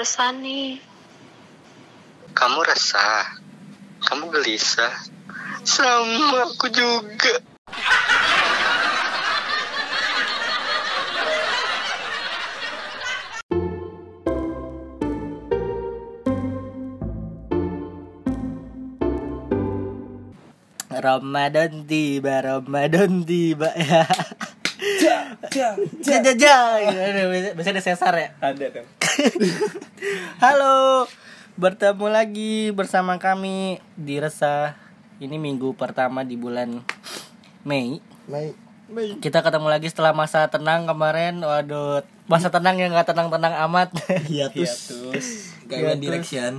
[0.00, 0.80] resah nih.
[2.32, 3.36] Kamu resah.
[4.00, 4.96] Kamu gelisah.
[5.60, 7.36] Sama aku juga.
[21.00, 24.08] Ramadan tiba, Ramadan tiba ya.
[25.00, 26.56] Ja, ja, ja.
[27.52, 28.28] Biasanya ada sesar ya.
[28.40, 28.88] Ada dong.
[30.40, 31.04] Halo,
[31.60, 34.72] bertemu lagi bersama kami di Resah.
[35.20, 36.80] Ini minggu pertama di bulan
[37.68, 38.00] Mei.
[38.24, 38.56] Mei.
[38.88, 39.20] Mei.
[39.20, 41.44] Kita ketemu lagi setelah masa tenang kemarin.
[41.44, 43.92] Waduh, masa tenang yang nggak tenang-tenang amat.
[44.24, 44.72] Hiatus.
[45.68, 46.00] Kayak One Hiatus.
[46.00, 46.52] Direction.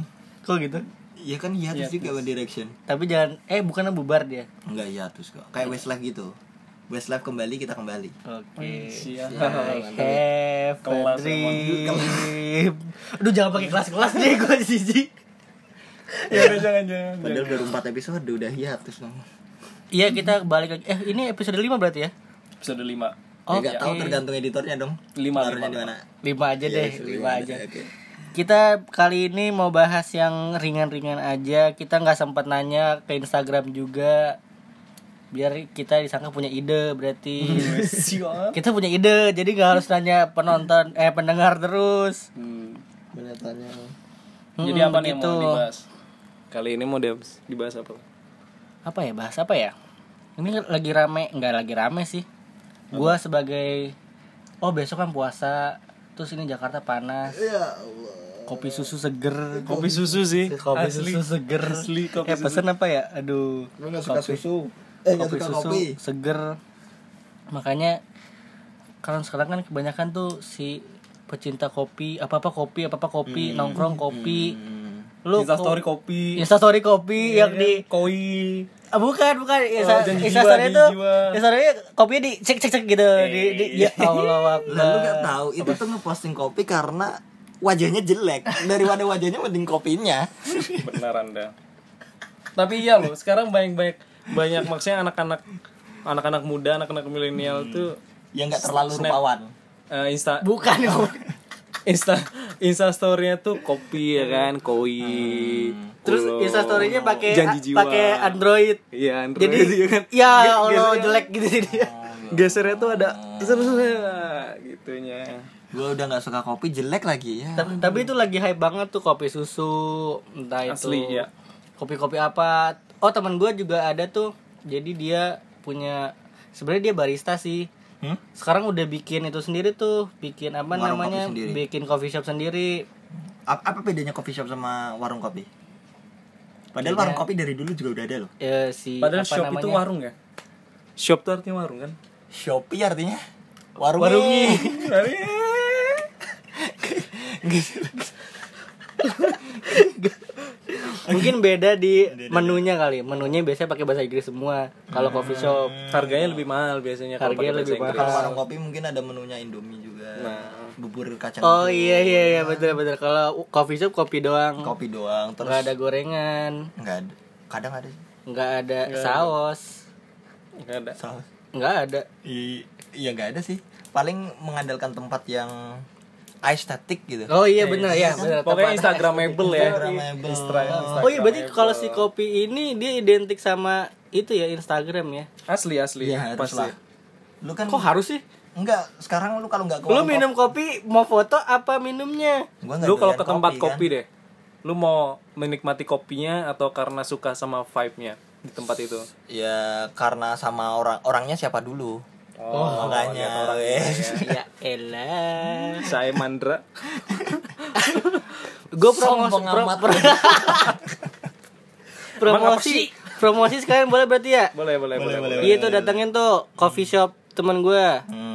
[0.46, 0.80] Kok gitu?
[1.22, 1.94] Iya kan hiatus Hiatus.
[1.98, 2.70] juga One Direction.
[2.86, 4.46] Tapi jangan, eh bukannya bubar dia.
[4.70, 5.50] Enggak hiatus kok.
[5.50, 6.38] Kayak Westlife gitu.
[6.92, 8.12] Westlife kembali kita kembali.
[8.28, 8.92] Oke.
[8.92, 9.32] Siap.
[9.32, 12.76] I have Kelas dream.
[13.16, 15.02] Aduh jangan pakai kelas-kelas deh gue siji.
[16.28, 17.16] Ya udah jangan jangan.
[17.24, 19.16] Padahal baru 4 episode udah hiatus dong.
[19.88, 20.84] Iya kita balik lagi.
[20.84, 22.10] Eh ini episode 5 berarti ya?
[22.60, 23.48] Episode 5.
[23.48, 24.00] Oh, ya, gak tahu oke.
[24.04, 25.00] tergantung editornya dong.
[25.16, 25.74] Lima, Taruhnya lima.
[25.74, 25.96] di mana?
[26.20, 27.54] 5 aja deh, Yes, 5 lima aja.
[27.64, 27.82] Oke.
[28.32, 28.60] Kita
[28.92, 31.80] kali ini mau bahas yang ringan-ringan aja.
[31.80, 34.44] Kita nggak sempat nanya ke Instagram juga.
[35.32, 37.48] Biar kita disangka punya ide berarti.
[37.82, 38.52] Siap.
[38.52, 42.30] kita punya ide, jadi nggak harus nanya penonton eh pendengar terus.
[42.32, 42.76] Hmm.
[43.12, 43.72] Banyak tanya.
[44.54, 45.78] Jadi Hmm, apa nih mau dibahas?
[46.48, 47.96] Kali ini mau dibahas, dibahas apa?
[48.82, 49.78] apa ya bahas apa ya
[50.36, 52.26] ini lagi rame nggak lagi rame sih
[52.90, 53.94] gua sebagai
[54.58, 55.78] oh besok kan puasa
[56.12, 58.10] terus ini Jakarta panas Ya Allah.
[58.44, 60.50] kopi susu seger Kopi susu sih.
[60.52, 61.14] kopi Asli.
[61.14, 64.34] susu seger Asli kopi eh pesen apa ya aduh Lu gak suka Kopi.
[64.34, 64.66] susu?
[65.04, 65.82] Eh kopi suka susu kopi?
[65.96, 66.40] seger
[67.48, 68.00] makanya
[69.00, 70.80] kalau sekarang kan kebanyakan tuh si
[71.26, 75.04] pecinta kopi apa apa kopi apa apa kopi nongkrong kopi Hmm.
[75.22, 76.22] lu Insta ko- story kopi.
[76.36, 78.66] Insta story kopi yang di koi.
[78.90, 79.60] Ah, bukan, bukan.
[79.64, 80.86] Insta, Oh, Insta story itu.
[81.32, 81.62] Insta story
[81.94, 83.10] kopinya di cek cek cek gitu.
[83.28, 84.58] Di, di, ya Allah.
[84.60, 87.22] Lalu gak tahu itu tuh ngeposting kopi karena
[87.60, 90.26] wajahnya jelek daripada wajahnya mending kopinya.
[90.90, 91.54] Benar Anda.
[92.52, 95.42] Tapi iya loh, sekarang banyak banyak banyak maksudnya anak-anak
[96.02, 97.98] anak-anak muda, anak-anak milenial tuh
[98.32, 99.12] Yang gak terlalu Snap.
[99.12, 99.40] rupawan.
[99.88, 100.78] eh, insta Bukan.
[101.84, 102.16] insta
[102.58, 105.74] insta story-nya tuh kopi ya kan, koi.
[106.02, 106.40] Terus Kulo.
[106.40, 107.38] Insta story-nya pakai
[107.72, 108.78] pakai Android.
[108.90, 110.04] Iya, Android Jadi iya kan.
[110.10, 111.88] ya Allah jelek gitu sih dia.
[112.38, 113.10] Gesernya tuh ada
[114.58, 115.22] gitunya.
[115.70, 117.52] Gue udah gak suka kopi jelek lagi ya.
[117.54, 121.28] Tapi, tapi itu lagi hype banget tuh kopi susu, entah itu Asli, ya.
[121.76, 122.76] kopi-kopi apa.
[123.02, 124.38] Oh teman gue juga ada tuh.
[124.62, 126.14] Jadi dia punya
[126.54, 127.66] sebenarnya dia barista sih.
[128.02, 128.18] Hmm?
[128.34, 131.26] Sekarang udah bikin itu sendiri tuh, bikin apa Warung namanya?
[131.26, 131.50] kopi sendiri.
[131.54, 132.86] Bikin coffee shop sendiri.
[133.46, 135.46] Apa, apa bedanya coffee shop sama warung kopi?
[136.72, 138.32] Padahal warung kopi dari dulu juga udah ada loh.
[138.38, 139.62] Ya, si Padahal apa shop namanya?
[139.62, 140.12] itu warung ya.
[140.98, 141.92] Shop tuh artinya warung kan?
[142.32, 143.18] Shopee artinya
[143.76, 144.46] warung Warungi.
[151.10, 153.02] Mungkin beda di menunya kali.
[153.02, 154.70] Menunya biasanya pakai bahasa Inggris semua.
[154.94, 157.98] Kalau coffee shop Harganya lebih mahal biasanya Harganya lebih Inggris.
[157.98, 160.10] Kalau warung kopi mungkin ada menunya Indomie juga.
[160.22, 160.62] Nah.
[160.78, 161.44] Bubur kacang.
[161.44, 162.96] Oh iya iya iya betul betul.
[162.96, 164.62] Kalau coffee shop kopi doang.
[164.62, 167.14] Kopi doang terus Nggak ada gorengan, nggak ada.
[167.52, 168.02] Kadang ada sih.
[168.22, 169.62] nggak ada saus,
[170.64, 170.92] Nggak ada.
[170.96, 171.26] Saus.
[171.52, 172.02] nggak ada.
[172.96, 173.60] Iya nggak ada sih.
[173.92, 175.50] Paling mengandalkan tempat yang
[176.44, 177.30] estetik gitu.
[177.30, 178.42] Oh iya benar ya benar.
[178.42, 179.70] Pokoknya Instagramable ya.
[180.18, 181.00] Instagramable.
[181.00, 185.26] Oh iya berarti kalau si kopi ini dia identik sama itu ya Instagram ya.
[185.46, 186.10] Asli asli.
[186.10, 186.58] Iya harus Pasti.
[186.58, 186.74] lah.
[187.42, 188.22] Lu kan Kok harus sih?
[188.52, 192.52] enggak sekarang lu kalau nggak ke Lu minum kopi mau foto apa minumnya?
[192.84, 193.62] Lu kalau ke tempat kan.
[193.62, 194.06] kopi deh.
[194.62, 199.00] Lu mau menikmati kopinya atau karena suka sama vibe-nya di tempat itu?
[199.26, 202.04] Ya karena sama orang orangnya siapa dulu.
[202.42, 203.78] Oh, makanya, lihat orangnya weh.
[203.78, 203.94] ya.
[204.42, 205.78] ya elah.
[205.86, 206.66] Saya Mandra.
[208.72, 209.94] Gue promosi pro- pro-
[212.22, 212.90] promosi
[213.20, 214.50] promosi sekalian boleh berarti ya?
[214.58, 215.18] Boleh, boleh, boleh.
[215.22, 215.36] boleh.
[215.46, 217.86] Iya tuh datengin tuh coffee shop temen gue.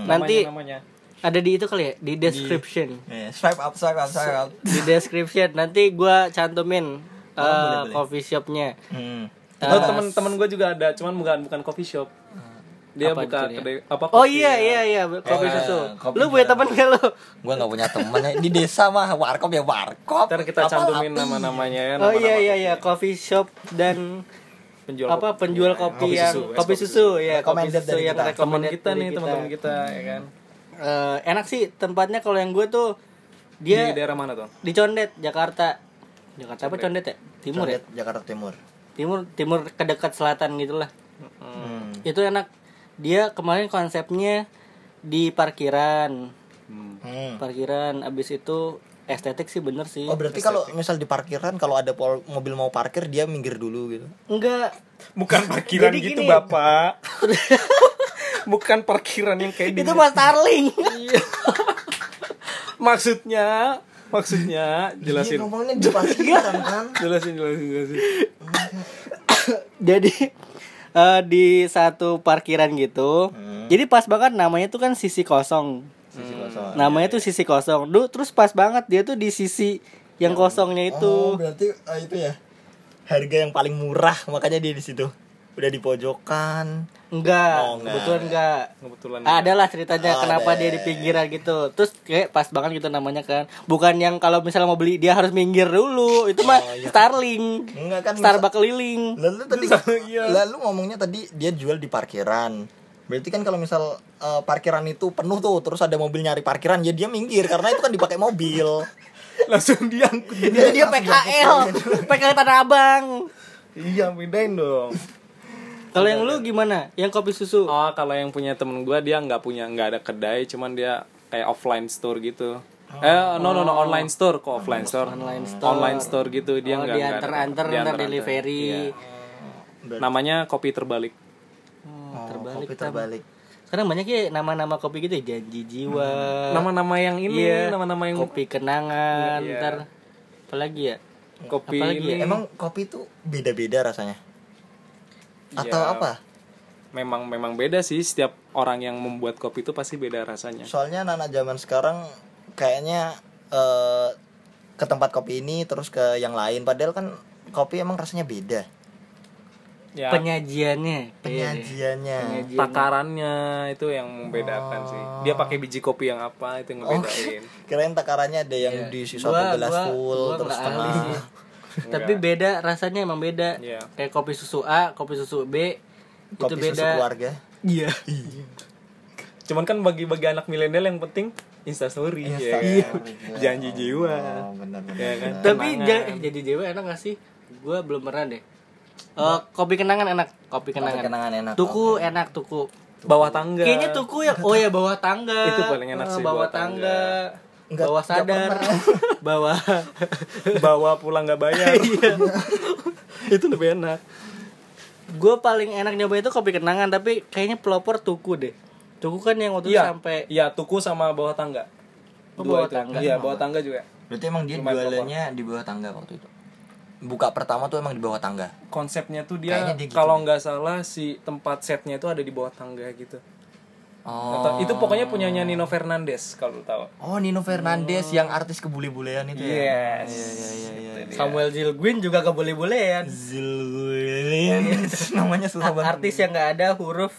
[0.07, 0.87] Nanti namanya.
[1.25, 3.03] ada di itu kali ya di description.
[3.11, 4.49] Eh, swipe up, swipe up, swipe up.
[4.63, 7.03] Di description nanti gue cantumin
[7.35, 7.95] uh, boleh, boleh.
[7.97, 8.79] coffee shopnya.
[8.93, 9.27] Hmm.
[9.57, 12.13] Oh, temen-temen gue juga ada, cuman bukan bukan coffee shop.
[12.97, 14.57] Dia Apa buka kedai apa Oh kopi iya ya.
[14.57, 15.79] iya iya kopi Eh, susu.
[15.95, 17.03] kopi Lu punya temen gak lu?
[17.45, 18.33] Gua nggak punya temen ya.
[18.35, 20.27] di desa mah warkop ya warkop.
[20.27, 21.95] Ntar kita cantumin apa- nama-namanya ya.
[21.95, 22.63] Oh nama-nama iya iya kopi.
[22.63, 24.25] iya coffee shop dan
[24.83, 25.41] Penjual apa kopi.
[25.43, 28.33] penjual kopi, Kopi yang susu, es kopi kopi susu ya kopi susu dari yang kita.
[28.35, 30.23] teman kita nih, teman-teman kita ya kan.
[30.77, 32.97] Eh, enak sih tempatnya kalau yang gue tuh
[33.57, 35.81] Dia di daerah mana tuh di Condet, Jakarta.
[36.35, 37.15] Jakarta apa Condet ya?
[37.43, 37.77] Timur ya?
[37.77, 38.53] Condet, Jakarta Timur.
[38.95, 40.89] Timur, timur ke dekat selatan gitulah.
[41.39, 41.93] Hmm.
[42.03, 42.49] Itu enak.
[42.97, 44.49] Dia kemarin konsepnya
[45.01, 46.33] di parkiran.
[46.67, 47.37] Hmm.
[47.37, 50.03] Parkiran abis itu estetik sih bener sih.
[50.05, 51.95] Oh berarti kalau misal di parkiran kalau ada
[52.27, 54.07] mobil mau parkir dia minggir dulu gitu.
[54.27, 54.75] Enggak.
[55.13, 56.27] bukan parkiran Jadi gitu gini.
[56.27, 57.05] bapak
[58.51, 60.73] bukan parkiran yang kayak Itu Mas Starling.
[62.79, 63.79] maksudnya
[64.09, 66.85] maksudnya jelasin Iya, ngomongnya di parkiran kan.
[66.97, 67.99] jelasin jelasin jelasin
[69.79, 70.13] Jadi
[70.97, 73.31] eh, di satu parkiran gitu.
[73.31, 73.69] Hmm.
[73.69, 75.85] Jadi pas banget namanya tuh kan sisi kosong.
[76.09, 76.73] Sisi kosong.
[76.81, 77.93] Namanya tuh sisi kosong.
[77.93, 79.85] Duh, terus pas banget dia tuh di sisi
[80.17, 81.37] yang kosongnya itu.
[81.37, 82.33] Oh, berarti ah, itu ya.
[83.07, 85.07] Harga yang paling murah makanya dia di situ.
[85.57, 86.85] Udah di pojokan.
[87.07, 87.95] Enggak, Oh, enggak.
[87.95, 88.63] kebetulan enggak.
[88.77, 90.59] kebetulan Ada lah ceritanya Oh, kenapa ada.
[90.59, 91.57] dia di pinggiran gitu.
[91.71, 93.47] Terus kayak pas banget gitu namanya kan.
[93.65, 96.27] Bukan yang kalau misalnya mau beli dia harus minggir dulu.
[96.27, 96.91] Itu mah Oh, iya.
[96.91, 97.45] Starling.
[97.73, 99.17] Enggak kan Starbucks keliling.
[99.17, 99.67] Lalu tadi
[100.07, 100.29] Iya.
[100.35, 102.67] lalu ngomongnya tadi dia jual di parkiran.
[103.07, 103.83] Berarti kan kalau misal
[104.17, 107.81] eh, parkiran itu penuh tuh, terus ada mobil nyari parkiran, ya dia minggir karena itu
[107.81, 108.83] kan dipakai mobil.
[109.53, 111.71] langsung diangkut Dia dia PKL.
[112.03, 113.05] PKL Tanah Abang.
[113.77, 114.97] iya bedain dong
[115.97, 116.93] Kalau yang lu gimana?
[116.95, 117.65] Yang kopi susu?
[117.65, 120.93] oh kalau yang punya temen gua dia nggak punya nggak ada kedai cuman dia
[121.27, 122.61] kayak offline store gitu
[122.97, 125.67] eh no no no online store kok offline store Online store.
[125.67, 127.99] online store gitu dia oh, nggak diantar-antar ntar diantar-antar.
[127.99, 128.93] delivery.
[129.83, 129.99] Iya.
[129.99, 131.15] namanya kopi terbalik
[131.83, 132.67] Hmm, Oh, terbalik.
[132.67, 133.23] kopi terbalik.
[133.63, 136.11] Sekarang banyak ya nama-nama kopi gitu ya, janji jiwa.
[136.51, 137.71] nama-nama yang ini Iya.
[137.71, 139.55] nama-nama yang kopi kenangan, Iya.
[139.57, 139.75] ntar
[140.45, 140.97] apalagi ya?
[141.45, 142.25] kopi apalagi ini ya?
[142.25, 144.19] Emang kopi itu beda-beda rasanya?
[145.53, 146.13] Atau Ya, apa?
[146.89, 151.29] memang memang beda sih setiap orang yang membuat kopi itu pasti beda rasanya Soalnya anak
[151.29, 152.03] zaman sekarang
[152.53, 153.13] kayaknya
[153.49, 154.11] eh,
[154.75, 157.07] ke tempat kopi ini terus ke yang lain padahal kan
[157.49, 158.65] kopi emang rasanya beda.
[159.93, 161.21] ya Penyajiannya.
[161.21, 162.19] Penyajiannya.
[162.23, 162.59] Penyajian.
[162.59, 163.35] takarannya
[163.71, 168.41] itu yang membedakan sih dia pakai biji kopi yang apa itu yang ngebedain Kirain takarannya
[168.41, 170.65] ada yang diisi satu Gua- gelas gua- full gua terus sih.
[171.93, 173.59] Tapi beda rasanya emang beda.
[173.59, 173.81] Iya.
[173.95, 175.77] Kayak kopi susu A, kopi susu B
[176.27, 176.89] itu Kopi susu beda.
[176.95, 177.31] keluarga.
[177.61, 177.91] Iya.
[179.43, 181.31] cuman kan bagi bagi anak milenial yang penting
[181.63, 182.63] instastory ya kan?
[183.37, 184.11] janji jiwa
[184.43, 184.99] Oh, benar benar.
[184.99, 187.15] ya kan Tapi ja- eh, jadi dewa enak gak sih?
[187.59, 188.43] Gua belum pernah deh.
[189.15, 190.99] Eh, kopi kenangan enak, kopi kenangan.
[191.01, 191.55] kenangan enak.
[191.55, 192.67] Tuku enak tuku.
[193.07, 195.47] bawah tangga Kayaknya tuku ya, oh ya bawah tangga.
[195.47, 197.03] Itu paling enak Eh, sih, bawah bawah tangga.
[197.67, 198.51] Enggak- bawah enggak sadar.
[199.27, 199.59] bawah.
[200.59, 202.15] bawa pulang nggak bayar Iya.
[203.29, 203.99] itu lebih enak
[205.09, 208.55] Gue paling enak nyoba itu kopi kenangan, tapi kayaknya pelopor tuku deh.
[208.97, 211.63] Tuku kan yang waktu iya sampai iya tuku sama bawah tangga
[212.35, 212.75] Oh, Dua bawah itu.
[212.75, 212.99] tangga.
[212.99, 216.29] iya bawah tangga juga Berarti emang dia Lumayan jualannya di bawah tangga waktu itu.
[216.99, 218.51] Buka pertama tuh emang di bawah tangga.
[218.67, 222.51] konsepnya tuh dia, dia gitu kalau nggak salah si tempat setnya itu ada di bawah
[222.51, 223.17] tangga gitu
[224.07, 224.39] Oh.
[224.39, 229.43] Atau- itu pokoknya punyanya Nino Fernandes kalau tahu Oh, Nino Fernandes yang artis kebule-bulean itu
[229.43, 230.07] ya.
[230.07, 230.93] yes Iya iya iya iya.
[231.07, 231.13] Dia.
[231.13, 233.07] Samuel Zilguin juga gak boleh-bolehan.
[233.07, 234.87] Zilguin.
[235.13, 235.91] Namanya susah banget.
[235.93, 237.15] Artis yang gak ada huruf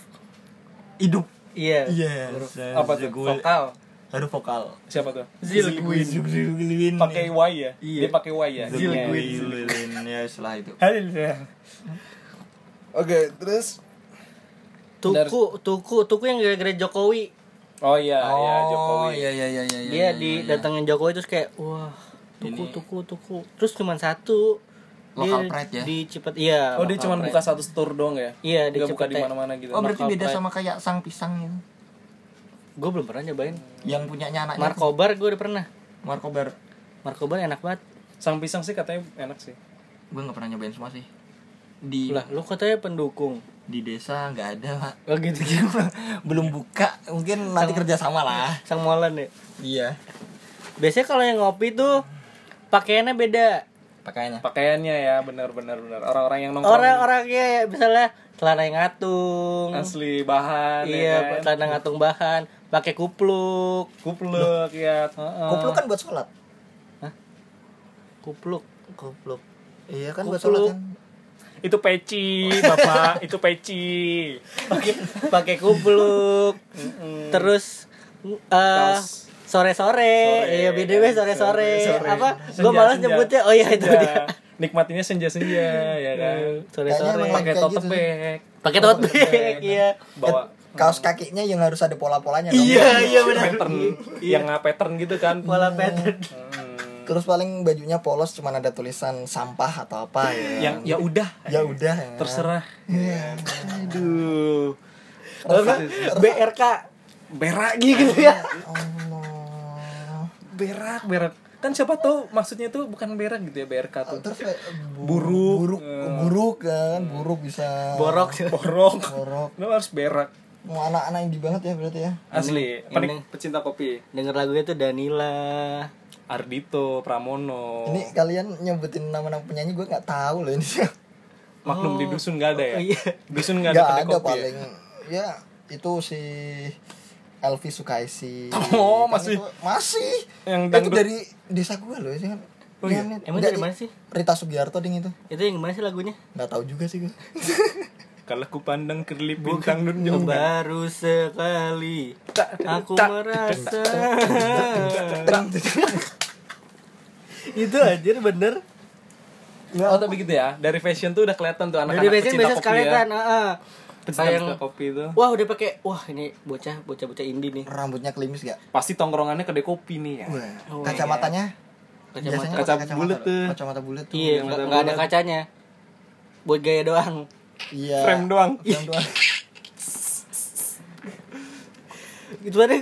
[0.96, 1.28] hidup.
[1.52, 1.88] iya.
[1.88, 2.32] Iya.
[2.74, 3.12] Apa tuh?
[3.12, 3.76] Vokal.
[4.08, 4.72] Huruf vokal.
[4.88, 6.08] siapa tuh Zilguin.
[6.08, 6.96] Zilguin.
[6.96, 8.00] pakai Y ya Iya.
[8.00, 9.12] dia pakai Y ya Zilguin.
[9.12, 9.92] Zilguin.
[10.08, 10.72] Ya setelah itu.
[12.94, 13.84] oke terus
[14.98, 17.30] Tuku, tuku, tuku yang gara-gara Jokowi.
[17.80, 19.80] oh iya Oh, iya Jokowi Iya iya iya iya.
[19.86, 21.94] Dia didatengin Jokowi terus kayak wah,
[22.38, 23.38] tuku, tuku, tuku.
[23.56, 24.58] Terus cuma satu.
[25.14, 25.84] Local Dia pride ya?
[25.84, 26.64] Di Cipet, iya.
[26.78, 29.74] oh dia cuma buka satu store doang ya Iya, di nggak buka di mana-mana gitu
[29.74, 30.36] Oh, berarti Local beda pride.
[30.38, 31.58] sama kayak sang pisang gitu.
[32.78, 33.58] Gue belum pernah nyobain.
[33.82, 34.62] Yang punyanya anaknya.
[34.62, 35.66] Markobar gue udah pernah.
[36.02, 36.54] Markobar.
[37.02, 37.82] Markobar enak banget.
[38.18, 39.54] sang pisang sih katanya enak sih
[40.10, 41.02] Gue nggak pernah nyobain semua sih.
[41.78, 43.42] Di Lah, lu katanya pendukung.
[43.68, 44.94] Di desa nggak ada pak.
[45.06, 45.44] Oh gitu.
[46.28, 46.96] Belum buka.
[47.08, 48.56] Mungkin nanti kerja sama lah.
[48.64, 49.28] Sang Molan ya.
[49.60, 49.88] Iya.
[50.78, 52.02] Biasanya kalau yang ngopi tuh
[52.68, 53.68] pakaiannya beda.
[54.02, 54.40] Pakaiannya.
[54.40, 58.08] pakaiannya ya benar benar benar orang-orang yang nongkrong Orang-orangnya ya, misalnya
[58.40, 59.76] celana yang ngatung.
[59.76, 61.40] asli bahan Iya, ya kan?
[61.44, 63.92] celana ngatung bahan, pakai kupluk.
[64.00, 65.48] kupluk ya Heeh.
[65.52, 66.28] Kupluk kan buat sholat.
[68.24, 68.64] kupluk.
[68.96, 69.42] Kupluk.
[69.88, 70.56] Iya kan buat Kupluk.
[70.56, 70.80] sholat kan.
[71.60, 72.28] Itu peci
[72.62, 73.86] bapak itu peci
[74.68, 74.94] Pakai
[75.28, 76.56] pakai kupluk.
[77.30, 77.90] Terus
[78.24, 79.32] eh Kaos.
[79.48, 80.18] sore-sore,
[80.52, 81.72] iya BDW sore-sore.
[81.88, 82.10] Sore-sore.
[82.10, 82.30] Apa?
[82.52, 83.04] Gue Senja, malas senja.
[83.08, 83.42] nyebutnya.
[83.48, 84.02] Oh iya itu Senja.
[84.02, 84.24] dia.
[84.58, 87.14] nikmatinya senja-senja ya kan Kayaknya Sore-sore.
[87.14, 87.88] emang pakai kayak tote gitu.
[87.88, 89.90] bag Pakai tote bag, iya.
[90.18, 90.42] bawa
[90.74, 92.62] kaos kakinya yang harus ada pola-polanya dong.
[92.62, 93.50] Iya, iya benar.
[93.50, 93.74] pattern
[94.20, 96.18] yang nggak pattern gitu kan Pola pattern.
[97.08, 100.60] Terus paling bajunya polos cuman ada tulisan sampah atau apa ya.
[100.62, 102.10] yang ya udah ya udah ya.
[102.16, 103.40] terserah Iya.
[103.80, 104.76] aduh
[105.40, 105.80] Kalau nggak,
[106.18, 106.62] BRK
[107.30, 108.44] berak gitu ya.
[108.66, 110.28] Allah.
[110.54, 114.60] berak berak kan siapa tahu maksudnya tuh bukan berak gitu ya BRK tuh Terus kayak
[114.94, 115.58] bu- Buruk.
[115.60, 115.82] buruk,
[116.20, 118.30] buruk kan, buruk bisa Borok.
[118.52, 119.50] borok borok.
[119.54, 120.30] lo harus berak
[120.64, 122.12] Mau anak-anak indie banget ya berarti ya.
[122.30, 123.18] asli Ini- ini.
[123.26, 125.88] pecinta kopi Denger lagunya tuh Danila.
[126.28, 130.64] Ardito Pramono Ini kalian nyebutin nama-nama penyanyi gue nggak tahu loh ini.
[131.64, 133.00] Maklum di dusun nggak ada ya Oh, iya.
[133.28, 134.34] dusun nggak Nggak ada ada, kedai kopi ya?
[134.38, 134.56] paling
[135.08, 135.28] ya
[135.70, 136.20] itu si
[137.38, 138.50] Elvi Sukaisi.
[138.74, 140.12] Oh, Kan masih- itu- masih.
[140.44, 140.96] Yang itu dangdut.
[140.96, 141.16] dari
[141.48, 142.40] desa gue loh ya kan.
[142.78, 143.00] Oh, iya?
[143.22, 143.88] Emang dari mana sih?
[144.08, 145.08] Rita Sugiarto ding itu.
[145.28, 146.12] Itu yang mana sih lagunya?
[146.34, 147.10] Nggak tahu juga sih gue.
[148.24, 152.14] kalau ku pandang kerlip bintang nun jauh Baru sekali
[152.60, 153.82] aku merasa
[157.54, 158.54] itu anjir bener
[159.78, 162.92] oh tapi gitu ya dari fashion tuh udah kelihatan tuh anak-anak dari biasa sekalian ya
[162.94, 163.48] kan heeh.
[164.02, 164.56] pecinta Sayang.
[164.56, 168.56] kopi itu wah udah pakai wah ini bocah bocah bocah indie nih Rambutnya klimis gak?
[168.70, 170.28] pasti tongkrongannya kedai kopi nih ya
[170.70, 171.52] Oh, Kacamatanya
[172.10, 172.34] Kacamata.
[172.34, 173.46] biasanya Kaca bulet tuh.
[173.52, 174.16] Kacamata bulat tuh.
[174.16, 175.02] iya yang nggak mata nggak ada bulat.
[175.04, 175.40] kacanya
[176.42, 177.16] buat gaya doang
[177.70, 178.00] Iya.
[178.02, 179.08] frame doang Frame doang.
[182.40, 182.76] itu ada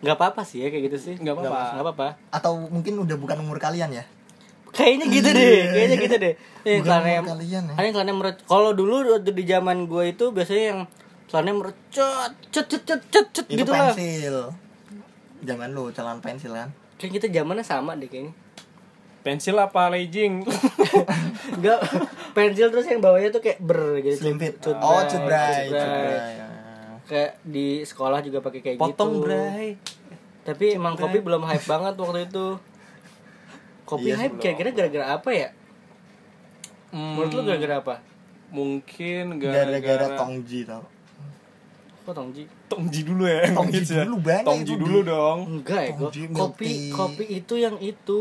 [0.00, 1.60] nggak apa-apa sih ya kayak gitu sih Nggak apa-apa.
[1.70, 4.04] nggak apa-apa Atau mungkin udah bukan umur kalian ya?
[4.70, 7.74] kayaknya gitu deh kayaknya gitu deh eh, umur yang kalian ya?
[7.76, 10.80] yang celana merecot kalau dulu di zaman gue itu biasanya yang
[11.26, 14.36] celana merecot cet cet cet cet cet Itu gitu lah pensil.
[15.40, 16.70] Zaman lu celana pensil kan?
[16.96, 18.30] kayak kita zamannya sama deh kayaknya
[19.20, 20.46] pensil apa legging
[21.56, 21.80] Enggak,
[22.32, 24.16] pensil terus yang bawahnya tuh kayak ber gitu.
[24.16, 24.56] Slim fit.
[24.64, 25.68] Oh, cut bray.
[25.68, 26.49] cutbray.
[27.10, 29.26] Kayak di sekolah juga pakai kayak potong gitu.
[29.26, 29.74] bray
[30.40, 32.46] Tapi emang kopi belum hype banget waktu itu.
[33.82, 35.48] Kopi Iya, hype kira-kira gara-gara apa ya?
[36.90, 37.96] Menurut lu gara-gara apa?
[38.50, 40.82] mungkin Gara-gara Tongji tau.
[42.02, 42.42] Kok Tongji?
[42.66, 44.02] Tongji dulu ya Tongji ya.
[44.02, 45.90] dulu banyak Tongji dulu di- dong Enggak ya.
[45.92, 46.90] Tongji, kopi tea.
[46.90, 48.20] kopi itu yang itu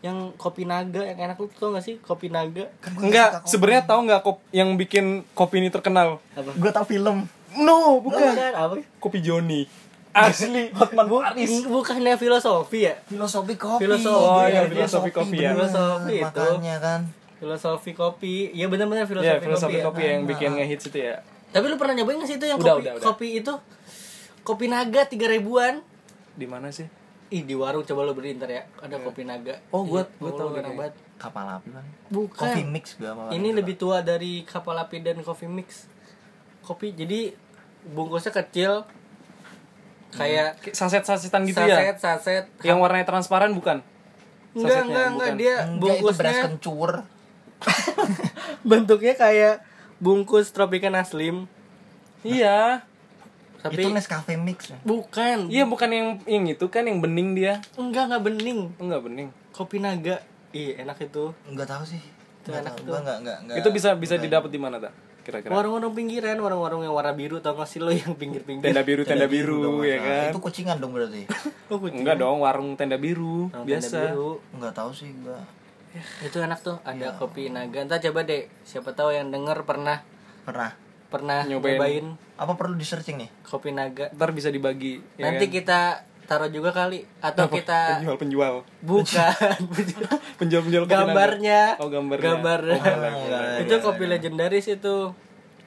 [0.00, 4.00] yang kopi naga yang enak lu tau gak sih kopi naga Kan enggak sebenarnya tahu
[4.02, 7.22] nggak kop yang bikin kopi ini terkenal apa Gue tau film.
[7.56, 9.68] No bukan apa kopi Joni
[10.10, 13.80] asli Hotman Paris bukannya filosofi ya Filosofi kopi.
[13.82, 14.12] Filosofi.
[14.22, 15.50] Oh, iya, Dia filosofi kopi ya.
[15.52, 16.24] Filosofi itu.
[16.44, 17.00] Makanya kan.
[17.36, 19.84] filosofi kopi iya benar-benar filosofi, ya filosofi kopi, ya.
[19.84, 21.16] kopi yang bikin ngehits itu ya
[21.48, 23.04] Tapi lu pernah nyobain gak sih itu yang Udah, kopi, udah, udah.
[23.04, 23.54] kopi itu?
[24.42, 25.80] Kopi naga tiga ribuan.
[26.32, 26.86] di mana sih
[27.28, 28.68] Ih di warung coba lu beli ntar ya.
[28.76, 29.56] Ada kopi naga.
[29.68, 30.94] Oh, gua- Iya, gua tahu enak banget.
[31.16, 31.84] Kapal api kan.
[32.06, 32.36] Bukan.
[32.36, 35.88] Coffee mix sama Ini lebih tua dari kapal api dan coffee mix.
[36.62, 37.34] Kopi jadi
[37.86, 38.72] bungkusnya kecil.
[40.10, 42.44] Kayak Kayak saset-sasetan gitu saset, ya saset.
[42.60, 43.80] yang warnanya transparan bukan
[44.52, 45.30] Enggak, enggak, enggak.
[45.34, 46.90] Dia Enggak, itu beras bungkusnya kencur.
[48.62, 49.54] bentuknya kayak
[49.96, 51.48] bungkus Tropicana Slim.
[52.20, 52.84] iya
[53.58, 54.68] Tapi Itu Nescafe mix.
[54.68, 54.78] ya.
[54.82, 55.46] bukan.
[55.48, 58.60] iya bukan yang yang itu kan yang bening dia Enggak, enggak bening.
[58.76, 60.20] enggak bening Kopi naga.
[60.50, 61.32] Ih, enak itu.
[61.46, 62.02] Enggak tahu sih.
[62.42, 62.84] Itu Enggak enak tahu.
[62.92, 63.56] enggak enggak enggak.
[63.56, 64.92] itu bisa bisa didapat di mana tak
[65.22, 68.62] kira-kira Warung-warung pinggiran, warung-warung yang warna biru tau gak sih lo yang pinggir-pinggir?
[68.64, 70.04] tenda biru tenda biru dong, ya Mas.
[70.04, 71.24] kan Itu kucingan dong berarti.
[71.70, 72.02] Oh, kucing.
[72.02, 74.30] enggak dong warung tenda biru Warung tenda biasa biru.
[74.52, 75.40] Enggak tahu sih gua.
[76.20, 77.80] Itu enak tuh, ada kopi naga.
[77.80, 80.04] Entar coba deh, siapa tahu yang denger pernah
[80.42, 80.72] Pernah.
[81.06, 81.76] pernah Nyobain.
[81.76, 83.30] nyobain, Apa perlu di searching nih?
[83.42, 84.08] kopi naga.
[84.10, 85.52] ntar bisa dibagi ya Nanti kan?
[85.54, 85.80] kita
[86.32, 88.54] taruh juga kali atau kita penjual penjual.
[88.80, 89.60] Bukan.
[90.40, 91.62] Penjual penjual kopi gambarnya.
[91.76, 92.24] oh gambarnya.
[92.24, 92.80] Gambarnya.
[92.80, 93.62] Oh, boleh.
[93.68, 95.12] itu kopi legendaris itu.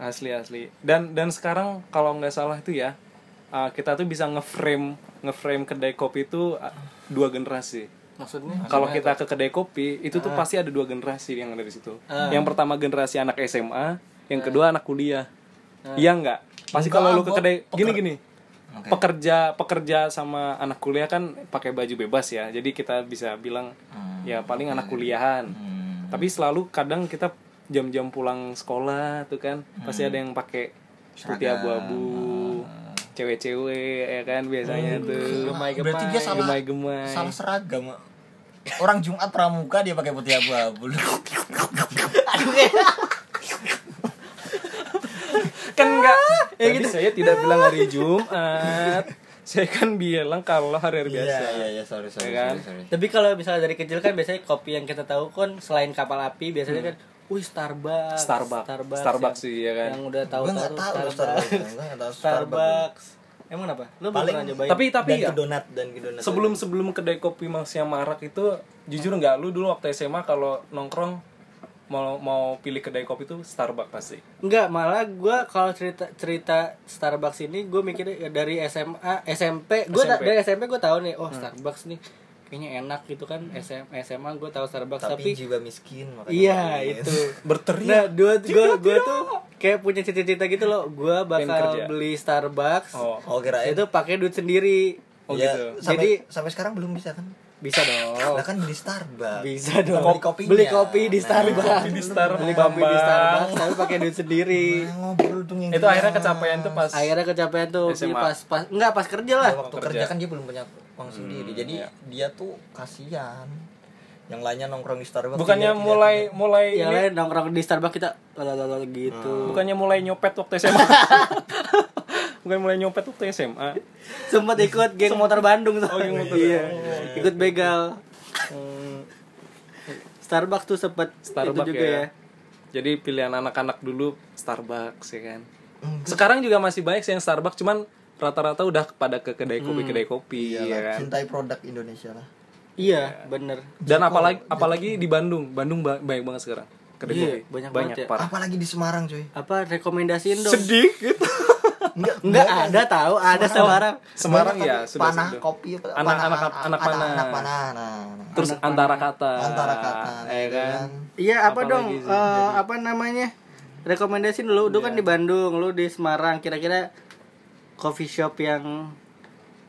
[0.02, 0.74] asli asli.
[0.82, 2.98] Dan dan sekarang kalau nggak salah itu ya
[3.54, 6.74] uh, kita tuh bisa ngeframe ngeframe kedai kopi itu uh,
[7.14, 7.86] dua generasi.
[8.16, 8.66] Maksudnya?
[8.72, 12.00] kalau kita ke kedai kopi itu tuh pasti ada dua generasi yang ada di situ.
[12.10, 12.32] Ah.
[12.34, 14.02] yang pertama generasi anak SMA
[14.34, 15.30] yang kedua anak kuliah.
[15.94, 16.74] Iya nggak?
[16.74, 18.14] Pasti kalau lu ke kedai gini gini
[18.76, 18.92] Oke.
[18.92, 24.28] pekerja pekerja sama anak kuliah kan pakai baju bebas ya jadi kita bisa bilang Hmm.
[24.28, 26.12] ya paling anak kuliahan Hmm.
[26.12, 27.32] tapi selalu kadang kita
[27.66, 30.70] jam-jam pulang sekolah tuh kan pasti ada yang pakai
[31.16, 32.62] putih abu-abu
[33.16, 35.88] cewek-cewek ya kan biasanya tuh Gemai-gemai.
[35.88, 37.96] Berarti dia salah gemai-gemai salah seragam.
[38.78, 40.92] Orang Jumat pramuka dia pakai putih abu-abu.
[42.36, 42.52] Aduh
[45.76, 46.18] kan enggak
[46.56, 46.90] Ya tadi gitu.
[46.92, 49.06] saya tidak bilang hari Jumat
[49.50, 52.34] saya kan bilang kalau hari-hari biasa Iya iya iya sorry sorry.
[52.34, 52.58] Ya kan?
[52.58, 52.84] sorry, sorry.
[52.90, 56.50] Tapi kalau misalnya dari kecil kan biasanya kopi yang kita tahu kan selain kapal api
[56.50, 56.96] biasanya kan
[57.30, 61.70] wih Starbucks Starbucks Starbucks, Starbucks yang, sih ya kan yang udah tahu tahu Starbucks Starbucks.
[61.74, 62.16] Starbucks.
[62.18, 63.06] Starbucks
[63.46, 66.00] emang apa lu belum Paling pernah nyobain tapi tapi dan ya ke donat dan ke
[66.02, 66.22] donat.
[66.22, 68.58] sebelum sebelum kedai kopi Mas yang marak itu
[68.90, 71.22] jujur nggak lu dulu waktu SMA kalau nongkrong
[71.86, 77.46] mau mau pilih kedai kopi itu Starbucks pasti Enggak, malah gue kalau cerita cerita Starbucks
[77.46, 80.22] ini gue mikirnya ya dari SMA, SMP, gue SMP.
[80.26, 82.00] dari SMP gue tahu nih, oh Starbucks nih
[82.46, 83.42] kayaknya enak gitu kan.
[83.54, 87.14] SM, SMA gue tahu Starbucks tapi, tapi, jiwa miskin makanya iya itu.
[87.50, 89.22] berteriak Nah, dua gue gue tuh
[89.62, 92.98] kayak punya cita-cita gitu loh, gue bakal beli Starbucks.
[92.98, 94.98] oh Oh kirain Itu pakai duit sendiri.
[95.26, 95.82] Oh, ya, gitu.
[95.82, 97.26] Sampai, Jadi- sampai sekarang belum bisa kan?
[97.66, 98.36] Bisa dong.
[98.36, 99.42] Lah kan beli Starbucks.
[99.42, 100.04] Bisa dong.
[100.04, 100.50] Beli kopinya.
[100.50, 101.66] Beli kopi di Nah, Starbucks.
[101.66, 102.40] kopi di Starbucks.
[102.40, 102.98] Beli kopi di.
[102.98, 104.66] Starbucks tapi pakai duit sendiri.
[104.84, 108.14] Nah, ngobrol dong yang itu akhirnya kecapean tuh pas Akhirnya kecapean tuh SMA.
[108.16, 109.52] pas pas enggak pas kerja lah.
[109.58, 109.88] Waktu Kerja.
[109.90, 110.64] kerja kan dia belum punya
[110.96, 111.52] uang sendiri.
[111.52, 111.90] Jadi iya.
[112.06, 113.50] dia tuh kasihan.
[114.26, 115.38] Yang lainnya nongkrong di Starbucks.
[115.38, 116.34] bukannya tidak mulai punya.
[116.36, 120.82] mulai yang ini lain nongkrong di Starbucks kita lalalala gitu bukannya mulai nyopet waktu SMA
[122.46, 123.82] bukan mulai nyopet waktu SMA
[124.30, 125.90] sempat ikut geng motor Bandung tuh.
[125.90, 126.38] Oh, geng motor.
[126.38, 126.62] iya.
[127.16, 127.98] Ikut begal.
[130.22, 131.94] Starbucks tuh sempet Starbucks itu juga ya.
[131.96, 132.06] ya,
[132.72, 135.42] jadi pilihan anak-anak dulu Starbucks ya kan?
[136.04, 137.86] Sekarang juga masih banyak sih yang Starbucks cuman
[138.16, 140.98] rata-rata udah pada ke kedai kopi kedai kopi Iyalah, ya kan?
[141.00, 142.26] Cintai produk Indonesia lah.
[142.76, 143.64] iya bener.
[143.78, 145.50] Dan apalagi apalagi di Bandung.
[145.50, 147.42] Bandung ba- banyak banget sekarang kedai Iya, kopi.
[147.48, 148.06] banyak banget ya.
[148.06, 148.26] parah.
[148.26, 149.24] Apalagi di Semarang, cuy.
[149.32, 150.54] apa rekomendasiin dong?
[150.54, 151.22] Sedih gitu
[151.94, 153.96] Enggak, Enggak ada tahu ada Semarang.
[154.14, 154.56] Semarang.
[154.58, 155.40] Ya tapi sudah panah sudah.
[155.40, 157.08] kopi apa Anak- panah- anak- anak panah.
[157.08, 158.28] anak panah nah, nah.
[158.34, 159.32] terus antara kata.
[159.44, 160.88] Antara kata ya kan?
[161.16, 163.30] iya apa dong eh, apa namanya?
[163.84, 165.00] Rekomendasiin dulu lu kan Iya.
[165.00, 166.40] di Bandung lu di Semarang.
[166.40, 166.90] Kira-kira
[167.76, 168.90] coffee shop yang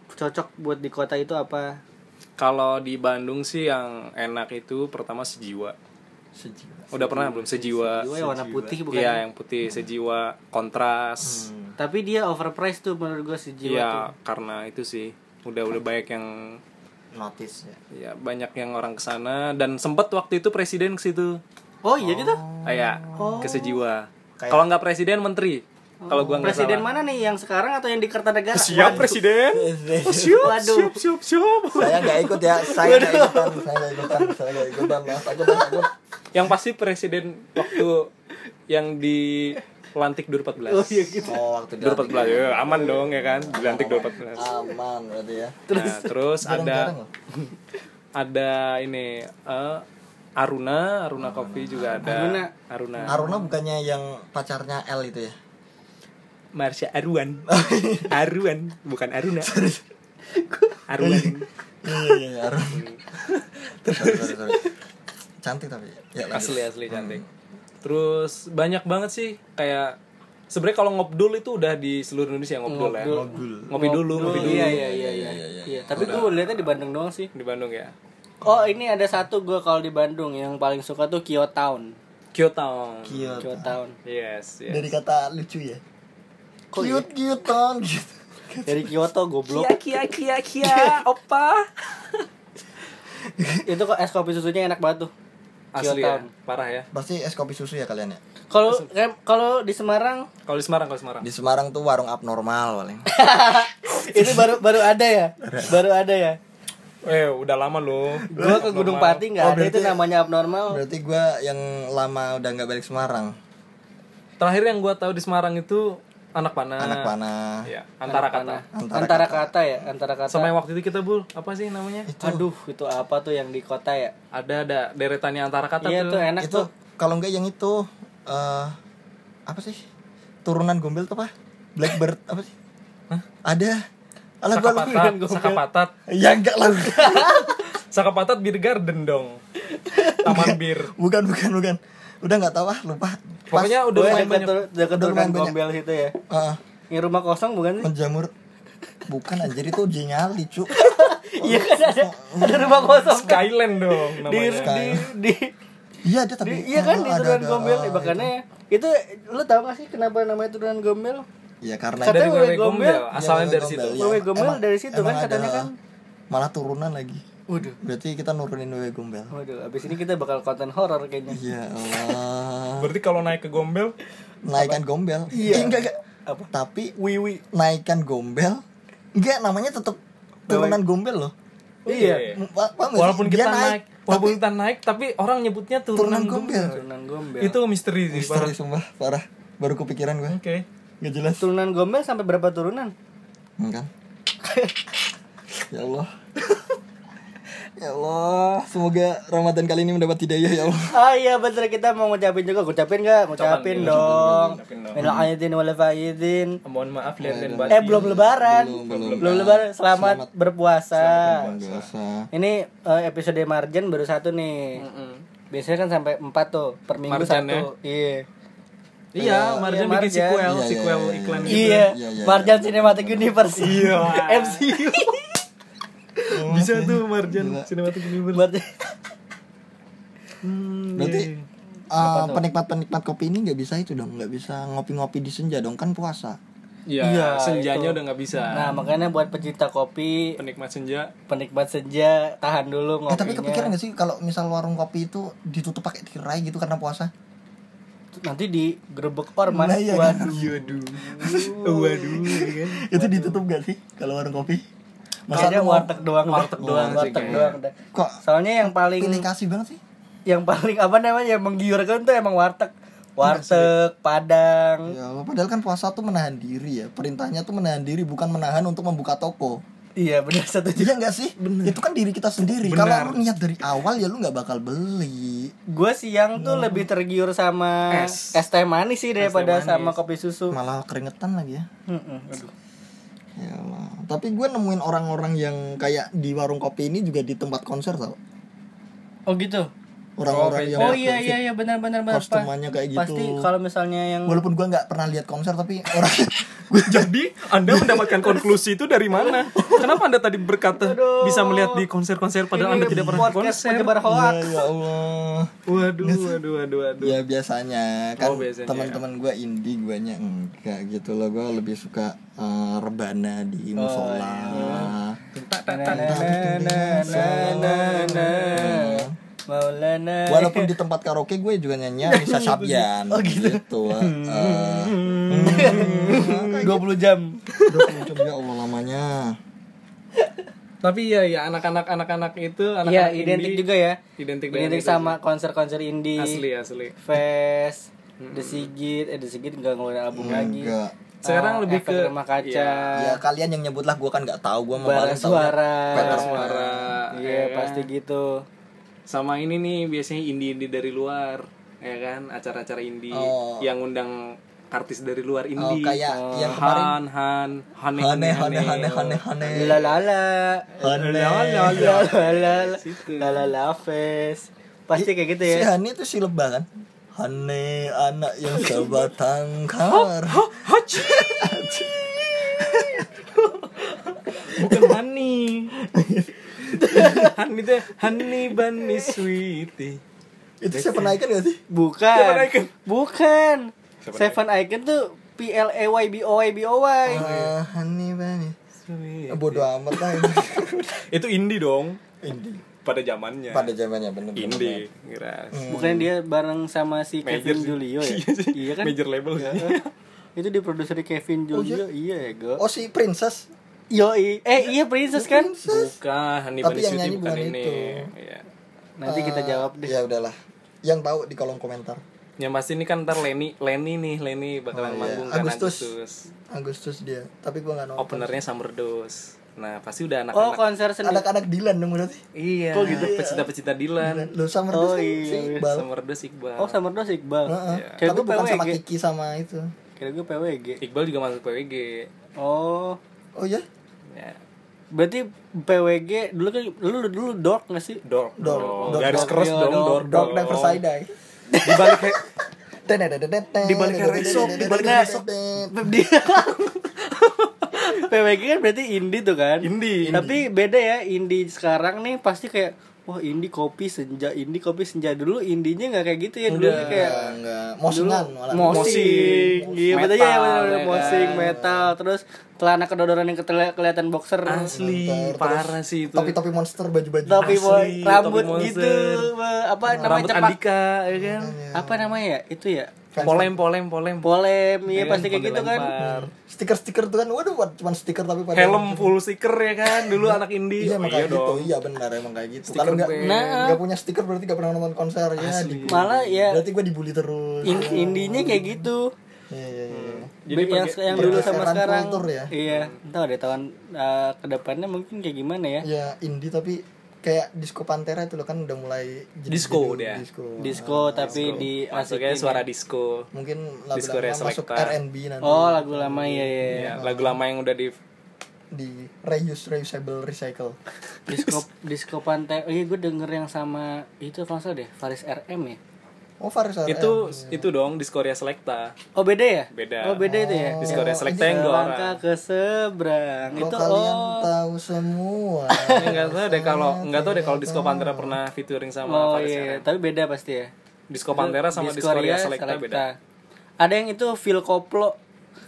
[0.09, 1.77] cocok buat di kota itu apa?
[2.35, 5.77] Kalau di Bandung sih yang enak itu pertama sejiwa.
[6.33, 6.76] Sejiwa.
[6.89, 7.45] Udah pernah belum?
[7.45, 8.03] Sejiwa.
[8.03, 11.51] Jiwa yang warna putih bukan iya yang putih sejiwa kontras.
[11.75, 14.25] Tapi dia overpriced tuh menurut gue si jiwa Iya, tuh.
[14.25, 15.11] karena itu sih.
[15.43, 16.27] Udah udah banyak yang
[17.13, 17.77] notice ya.
[17.93, 21.41] Ya banyak yang orang ke sana dan sempet waktu itu presiden ke situ.
[21.81, 22.93] oh iya gitu Ah, ya,
[23.39, 24.11] ke sejiwa.
[24.37, 25.63] Kayak- Kalau nggak presiden menteri.
[25.97, 26.93] Kalau gua nggak presiden salah.
[26.93, 27.19] mana nih?
[27.23, 28.59] Yang sekarang atau yang di Kertanegara?
[28.59, 29.53] Siap presiden.
[30.05, 30.77] Siap, Waduh.
[30.83, 31.63] siap, siap, siap.
[31.73, 32.57] saya nggak ikut ya.
[32.61, 35.01] Saya nggak ikutan saya nggak ikutan saya nggak ikutan.
[35.03, 35.47] Lah takut
[36.35, 38.11] Yang pasti presiden waktu
[38.67, 39.55] yang di
[39.97, 40.77] lantik 2014.
[40.77, 41.31] oh iya gitu.
[41.33, 43.41] Oh waktu 2014 ya aman dong ya kan?
[43.41, 45.49] Dilantik 2014 aman berarti ya.
[45.69, 46.79] Terus nah, terus ada
[48.27, 48.53] ada
[48.85, 49.79] ini eh,
[50.37, 52.29] Aruna Aruna Coffee juga ada.
[52.29, 52.45] Aruna.
[52.69, 53.01] Aruna.
[53.09, 55.35] Aruna bukannya yang pacarnya L itu ya?
[56.53, 57.41] Marsha Aruan.
[58.21, 59.41] Aruan bukan Aruna.
[60.93, 61.25] Aruan.
[61.87, 62.51] Iya iya iya.
[65.47, 65.87] Cantik tapi.
[66.11, 66.43] Ya lanjut.
[66.43, 67.23] asli asli cantik.
[67.87, 70.03] Terus banyak banget sih kayak
[70.51, 73.05] sebenarnya kalau ngobdul itu udah di seluruh Indonesia ngobdul, ya.
[73.07, 73.53] Ngobdul.
[73.71, 74.51] ngopi dulu ngopi dulu.
[74.51, 75.31] Iya iya iya iya,
[75.63, 75.81] iya.
[75.87, 77.31] tapi gue lihatnya di Bandung doang sih.
[77.31, 77.95] Di Bandung ya.
[78.43, 81.95] Oh ini ada satu gue kalau di Bandung yang paling suka tuh Kyo Town.
[82.37, 83.89] Kyoto cute Kyo Town.
[84.05, 84.75] Yes yes.
[84.77, 85.79] Dari kata lucu ya.
[86.69, 87.01] Kok iya?
[87.01, 88.15] cute cute ton gitu.
[88.61, 89.65] Dari Kyoto goblok.
[89.81, 90.77] Kia kia kia.
[91.11, 91.65] Opa.
[93.65, 95.26] Itu kok es kopi susunya enak banget tuh
[95.77, 96.83] asli ya parah ya.
[96.89, 98.19] Pasti es kopi susu ya kalian ya?
[98.47, 98.73] Kalau
[99.23, 100.31] kalau di Semarang?
[100.43, 101.23] Kalau di Semarang kalau di Semarang.
[101.23, 102.99] Di Semarang tuh warung abnormal paling.
[104.19, 105.27] Itu baru baru ada ya?
[105.69, 106.33] Baru ada ya?
[107.03, 108.19] Eh udah lama loh.
[108.29, 110.75] Gue ke Gunung Pati nggak Oh, ada itu namanya abnormal.
[110.75, 111.59] berarti gua yang
[111.89, 113.31] lama udah nggak balik Semarang.
[114.37, 115.99] Terakhir yang gua tahu di Semarang itu
[116.37, 116.79] anak panah.
[116.85, 117.65] Anak panah.
[117.65, 118.57] Ya antara kata.
[118.77, 119.61] Antara antara, kata.
[119.65, 120.29] ya antara kata.
[120.29, 122.05] Sama yang waktu itu kita bul apa sih namanya?
[122.29, 124.13] Aduh itu apa tuh yang di kota ya?
[124.29, 126.21] Ada ada deretannya antara kata iya tuh.
[126.21, 126.61] enak itu
[127.01, 127.89] kalau enggak yang itu
[128.29, 128.67] eh
[129.49, 129.77] apa sih?
[130.45, 131.33] Turunan gombel tuh apa
[131.73, 132.55] Blackbird apa sih?
[133.41, 133.89] Ada.
[134.45, 134.85] Alah gua lupa.
[134.85, 135.13] Sakapatat.
[135.33, 135.89] Sakapatat.
[136.13, 136.69] Ya enggak lah.
[137.95, 139.41] Sakapatat Beer Garden dong.
[140.21, 140.93] Taman Bir.
[141.01, 141.77] bukan bukan bukan.
[142.21, 144.49] Udah nggak tahu ah lupa Pokoknya udah lumayan dekat banyak.
[144.69, 145.47] Udah turunan lumayan banyak.
[145.47, 146.09] gombel situ ya.
[146.13, 146.55] Heeh,
[146.89, 147.85] yang rumah kosong bukan sih?
[147.85, 148.27] Menjamur.
[149.07, 150.63] Bukan anjir itu Jenyali cu
[151.43, 152.05] iya kan ada
[152.41, 153.19] ada rumah kosong.
[153.19, 153.25] Kan?
[153.25, 154.63] Skyland dong di namanya.
[154.67, 154.85] di
[155.17, 155.33] di
[156.05, 158.31] iya ada tapi iya kan di turunan gombel makanya
[158.67, 158.89] itu.
[159.29, 161.23] lu tau gak sih kenapa namanya turunan gombel
[161.57, 162.85] Iya karena Kata- Dari Wewe Gombel.
[162.85, 163.87] Gombel Asalnya Iya, dari Gombel, situ.
[163.89, 164.05] Iya.
[164.05, 165.67] Wewe Gombel Emang- dari situ emang kan katanya ada- kan.
[166.27, 170.71] malah turunan lagi waduh berarti kita nurunin Wewe Gombel waduh abis ini kita bakal konten
[170.71, 173.95] horor kayaknya ya Allah Berarti kalau naik ke Gombel
[174.43, 175.55] naikkan gombel Iya.
[175.55, 176.43] Eh, enggak enggak Apa?
[176.51, 178.61] tapi wiwi naikkan gombel
[179.13, 179.95] enggak namanya tetap
[180.45, 181.33] turunan gombel loh
[181.87, 182.35] Iya.
[182.51, 182.99] Pa- paham nggak sih?
[182.99, 186.65] Walaupun kita naik walaupun hutan naik tapi orang nyebutnya turunan, Turunan gombel.
[186.69, 187.41] Turunan gombel.
[187.43, 188.55] Itu misteri sih, Misteri parah.
[188.55, 189.23] sumpah, parah.
[189.57, 190.31] Baru kepikiran gue.
[190.37, 190.57] Oke.
[190.99, 191.39] Gak jelas.
[191.39, 192.91] turunan gombel sampai berapa turunan?
[193.57, 193.87] Enggak.
[195.75, 196.07] ya Allah.
[197.77, 200.83] ya Allah, semoga Ramadan kali ini mendapat hidayah ya Allah.
[200.97, 203.23] Ah iya betul kita mau ngucapin juga, ngucapin nggak?
[203.29, 204.51] Ngucapin iya, dong.
[204.97, 206.49] Minal aidin wal faizin.
[206.65, 207.73] Mohon maaf lahir dan batin.
[207.77, 208.65] Eh belum lebaran.
[208.65, 209.69] Belum, Belum, lebaran.
[209.77, 211.05] Selamat, berpuasa.
[212.33, 214.81] Ini eh, episode Marjan baru satu nih.
[214.81, 215.13] Mm-mm.
[215.53, 217.77] Biasanya kan sampai empat tuh per minggu Marjan satu.
[217.85, 218.25] Iya.
[219.17, 221.57] Iya, Marjan Iya, bikin sequel, Iya, iya, sequel iya, iklan gitu.
[221.57, 223.59] Iya, Iya, iya, Marjan Cinematic Universe.
[223.65, 224.01] Iya.
[224.45, 224.89] MCU.
[226.55, 228.37] Bisa tuh Marjan Cinematic Universe.
[228.37, 228.65] Marjan.
[230.39, 231.41] Hmm, Berarti iya.
[231.89, 235.93] eh, penikmat-penikmat kopi ini nggak bisa itu dong, nggak bisa ngopi-ngopi di senja dong kan
[235.93, 236.37] puasa.
[236.87, 237.93] Iya, Iya, senjanya itu.
[237.93, 238.39] udah nggak bisa.
[238.49, 241.11] Nah, makanya buat pecinta kopi, Penikmat senja.
[241.27, 243.19] penikmat senja, tahan dulu Eh, ngopinya.
[243.19, 247.11] tapi kepikiran gak sih kalau misal warung kopi itu ditutup pakai tirai gitu karena puasa?
[248.17, 249.67] Nanti digerebek ormas.
[249.67, 250.31] Nah, iya kan?
[250.31, 250.79] Waduh.
[251.67, 251.75] Waduh.
[251.75, 252.15] Waduh,
[252.55, 252.69] kan.
[252.89, 254.63] itu ditutup gak sih kalau warung kopi?
[255.27, 255.37] Mau-
[255.67, 257.53] warteg doang, warteg doang warteg doang.
[257.91, 259.81] kok Soalnya yang paling pilih kasih banget sih?
[260.27, 262.71] yang paling apa namanya yang menggiurkan tuh emang warteg.
[263.17, 264.93] Warteg, Padang.
[264.93, 266.87] Ya Allah, padahal kan puasa tuh menahan diri ya.
[266.93, 269.65] Perintahnya tuh menahan diri bukan menahan untuk membuka toko.
[269.97, 271.33] Iya, benar satu Iya gak sih?
[271.65, 272.69] Itu kan diri kita sendiri.
[272.69, 275.49] Kalau lu niat dari awal ya lu nggak bakal beli.
[275.65, 278.37] Gue siang tuh lebih tergiur sama Es.
[278.37, 279.65] es, teh manis sih daripada manis.
[279.65, 280.53] sama kopi susu.
[280.53, 281.65] Malah keringetan lagi ya.
[281.89, 282.29] Mm-mm.
[282.29, 282.53] Aduh.
[283.41, 283.86] Ya Allah.
[284.07, 288.15] Tapi gue nemuin orang-orang yang kayak di warung kopi ini juga di tempat konser tau.
[289.27, 289.67] Oh gitu.
[290.17, 292.19] Orang-orang Oh, yang Oh iya iya iya benar benar benar.
[292.19, 293.01] Kostumannya kayak gitu.
[293.01, 296.13] Pasti kalau misalnya yang Walaupun gue nggak pernah lihat konser tapi orang
[296.97, 299.47] Jadi Anda mendapatkan konklusi itu dari mana?
[299.55, 303.71] Kenapa Anda tadi berkata bisa melihat di konser-konser padahal Anda tidak pernah konser?
[303.71, 304.35] penyebar hoax.
[304.35, 305.41] ya, ya Allah.
[305.63, 307.07] Waduh, waduh, waduh, waduh.
[307.07, 311.31] Ya biasanya kan Oh, teman-teman gue indie guanya enggak gitu loh.
[311.31, 315.15] Gue lebih suka eh, rebana di musola.
[315.77, 315.93] Na,
[317.05, 317.77] na, na,
[318.11, 319.26] na.
[319.47, 320.27] Maulana.
[320.29, 323.91] Walaupun di tempat karaoke gue juga nyanyi bisa Sabyan oh, gitu.
[323.91, 324.03] eh,
[326.67, 327.19] 20 jam.
[327.39, 329.05] 20 jam ya Allah lamanya.
[330.77, 333.93] Tapi ya ya anak-anak anak-anak itu anak-anak Iya, indie, identik juga ya.
[334.17, 336.21] Identik dengan Identik sama konser-konser indie.
[336.21, 336.89] asli asli.
[336.93, 340.63] Fest, The Sigit, eh The Sigit enggak ngeluarin album lagi.
[340.63, 340.91] Enggak.
[341.17, 342.71] Sekarang Ah, lebih Efek ke- rumah kaca.
[343.03, 345.75] Ya kalian yang nyebut lah gue kan nggak tahu gue mau suara.
[345.97, 346.71] Bara suara.
[347.19, 347.57] Iya, ya kan?
[347.59, 348.25] pasti gitu.
[349.07, 351.47] Sama ini nih biasanya indie-indie dari luar,
[351.79, 352.27] ya kan?
[352.29, 353.63] Acara-acara indie Oh.
[353.63, 354.35] yang undang
[354.67, 355.79] artis dari luar Oh, indie.
[355.81, 360.23] kayak yang kemarin Han, Han, Hane, Hane Hane Hane Hane Hane La la la.
[360.83, 361.63] Hane La la
[362.03, 362.79] la la.
[363.07, 364.51] La la la fest.
[364.85, 365.71] Pasti kayak gitu Si ya.
[365.73, 366.65] Hani itu si lebah kan
[367.15, 371.01] Hane anak yang sebatang kar Hachi.
[374.57, 375.71] Bukan Hani.
[377.39, 379.97] Hani itu Hani Bani Sweetie.
[380.57, 381.57] Itu siapa naikan gak sih?
[381.69, 382.17] Bukan.
[382.17, 382.65] Seven Icon.
[382.89, 383.57] Bukan.
[384.03, 385.03] Seven Seven Icon tuh
[385.37, 387.09] P L A Y B O Y B O Y.
[387.21, 389.37] Ah, Hani Bani Sweet.
[389.37, 390.31] Bodoh amat lah ini
[391.17, 392.57] Itu indie dong Indie
[392.87, 393.51] pada zamannya.
[393.51, 395.51] Pada zamannya bener indie, kira.
[395.75, 397.67] Bukan dia bareng sama si Major Kevin sih.
[397.67, 398.15] Julio ya?
[398.15, 398.85] Iya iya kan?
[398.87, 399.33] Major label.
[399.43, 399.83] Heeh.
[400.39, 401.91] Itu diproduksi Kevin Julio.
[401.91, 402.63] iya ya, Go.
[402.63, 403.51] Oh si Princess
[403.89, 404.43] Yoi.
[404.43, 405.47] Eh, iya Princess kan?
[405.47, 407.63] Bukan, Hani Tapi yang nyanyi bukan bukan ini.
[407.63, 407.73] itu.
[408.19, 408.39] Iya.
[408.97, 409.87] Nanti kita Eh, jawab deh.
[409.87, 410.35] Ya udahlah
[410.81, 412.01] Yang tahu di kolom komentar
[412.37, 414.99] Yang pasti ini kan ntar Lenny, Lenny nih, Lenny Oh, bakalan iya.
[414.99, 415.77] manggung kan Agustus.
[415.79, 416.13] Agustus.
[416.49, 419.37] Agustus dia Tapi gue gak nonton Openernya Summer Dose.
[419.55, 420.53] Nah, pasti udah Oh, anak-anak.
[420.55, 421.17] konser sendiri.
[421.17, 422.73] Anak-anak Dilan dong berarti iya.
[422.73, 423.05] Kok gitu?
[423.15, 424.29] Pecinta-pecinta Dilan.
[424.33, 425.57] Lo sama Oh, oh, iya, si iya.
[425.57, 426.57] Iqbal Summer Dose Iqbal.
[426.57, 427.47] Oh, Summer Dose Iqbal.
[427.47, 427.77] Heeh.
[427.97, 428.65] Kira Tapi gue bukan sama.
[428.67, 429.61] Kiki sama itu
[429.95, 430.67] Kira gue PWG.
[430.83, 431.75] Iqbal juga masuk PWG.
[432.37, 433.01] Oh.
[433.33, 433.61] Oh iya
[434.17, 434.33] Ya.
[434.87, 438.01] Berarti PWG dulu kan dulu dulu dork gak sih?
[438.01, 438.33] Dork.
[438.41, 438.91] Dork, dong.
[438.97, 439.75] dork, Garis dork, keras dong, dork.
[439.75, 440.05] dork.
[440.09, 440.29] Dog dong.
[440.35, 441.05] never side eye
[441.51, 442.17] Di balik kayak
[443.67, 445.23] Di balik resok, di balik resok.
[448.07, 449.59] PWG kan berarti indie tuh kan?
[449.63, 450.11] Indie.
[450.15, 455.15] Tapi beda ya, indie sekarang nih pasti kayak wah indie kopi senja, indie kopi senja
[455.15, 456.87] dulu indinya nggak kayak gitu ya dulu Udah.
[456.87, 458.53] kayak Enggak, mosingan malah.
[458.53, 460.83] mosing, iya Metal, betul ya, ya kan?
[460.85, 462.21] mosing, metal, terus
[462.57, 463.39] celana kedodoran yang
[463.71, 466.15] kelihatan boxer, asli Terus parah sih itu.
[466.15, 467.27] Topi-topi monster baju-baju.
[467.27, 468.75] topi Asli, rambut topi monster.
[468.75, 468.93] gitu,
[469.67, 471.43] apa namanya rambut cepak, Andika ya kan.
[471.75, 472.87] apa namanya ya itu ya
[473.19, 476.23] polem polem polem polem Iya, iya pasti kayak gitu kan dilempar.
[476.47, 480.29] stiker-stiker tuh kan waduh buat cuman stiker tapi pada helm full stiker ya kan dulu
[480.29, 481.59] anak indie Iya emang Oh, kayak gitu, dong.
[481.63, 482.67] iya benar emang kayak gitu.
[482.69, 483.09] Stiker Kalau nggak.
[483.25, 483.43] Nah.
[483.67, 485.51] nggak punya stiker berarti nggak pernah nonton konser ya.
[485.87, 487.63] Malah ya berarti gue dibully terus.
[487.63, 489.15] in- indinya kayak gitu
[489.47, 490.15] Iya iya iya.
[490.45, 492.45] Jadi yang, yang dulu sama sekarang kultur ya.
[492.51, 496.83] iya entah deh tahun uh, ke depannya mungkin kayak gimana ya Ya indie tapi
[497.27, 500.15] kayak disco pantera itu loh kan udah mulai jadi Disco dia.
[500.15, 500.47] Disco.
[500.63, 503.59] disco tapi di masuknya asik suara disco Mungkin
[503.91, 504.95] Disco lagu Rea masuk Selecta.
[504.95, 505.43] R&B nanti.
[505.43, 507.91] oh lagu lama ya ya ya, lagu lama yang udah di
[508.67, 508.91] Di
[509.23, 510.75] reuse, reusable, recycle.
[511.25, 515.77] disco disco pantai oh iya gue denger yang sama itu kalau deh Faris RM ya
[516.37, 516.93] Oh Faris RM.
[516.93, 517.13] itu
[517.49, 519.65] itu dong Discoria Selecta oh beda ya?
[519.73, 520.13] Beda.
[520.13, 520.77] oh beda itu ya?
[520.77, 523.51] Oh, Selecta yang dua Selangkah orang ke seberang.
[523.57, 524.41] Kalau itu kalian oh.
[524.45, 525.65] tahu semua.
[525.73, 529.33] Ya, nggak tahu deh kalau nggak tahu deh kalau Disco Pantera pernah featuring sama oh
[529.41, 529.77] Faris iya, iya.
[529.81, 529.85] RM.
[529.89, 530.67] tapi beda pasti ya?
[531.09, 533.05] Disco Pantera sama Discoria Discoria Selecta beda.
[533.81, 535.17] Ada yang itu Phil Koplo.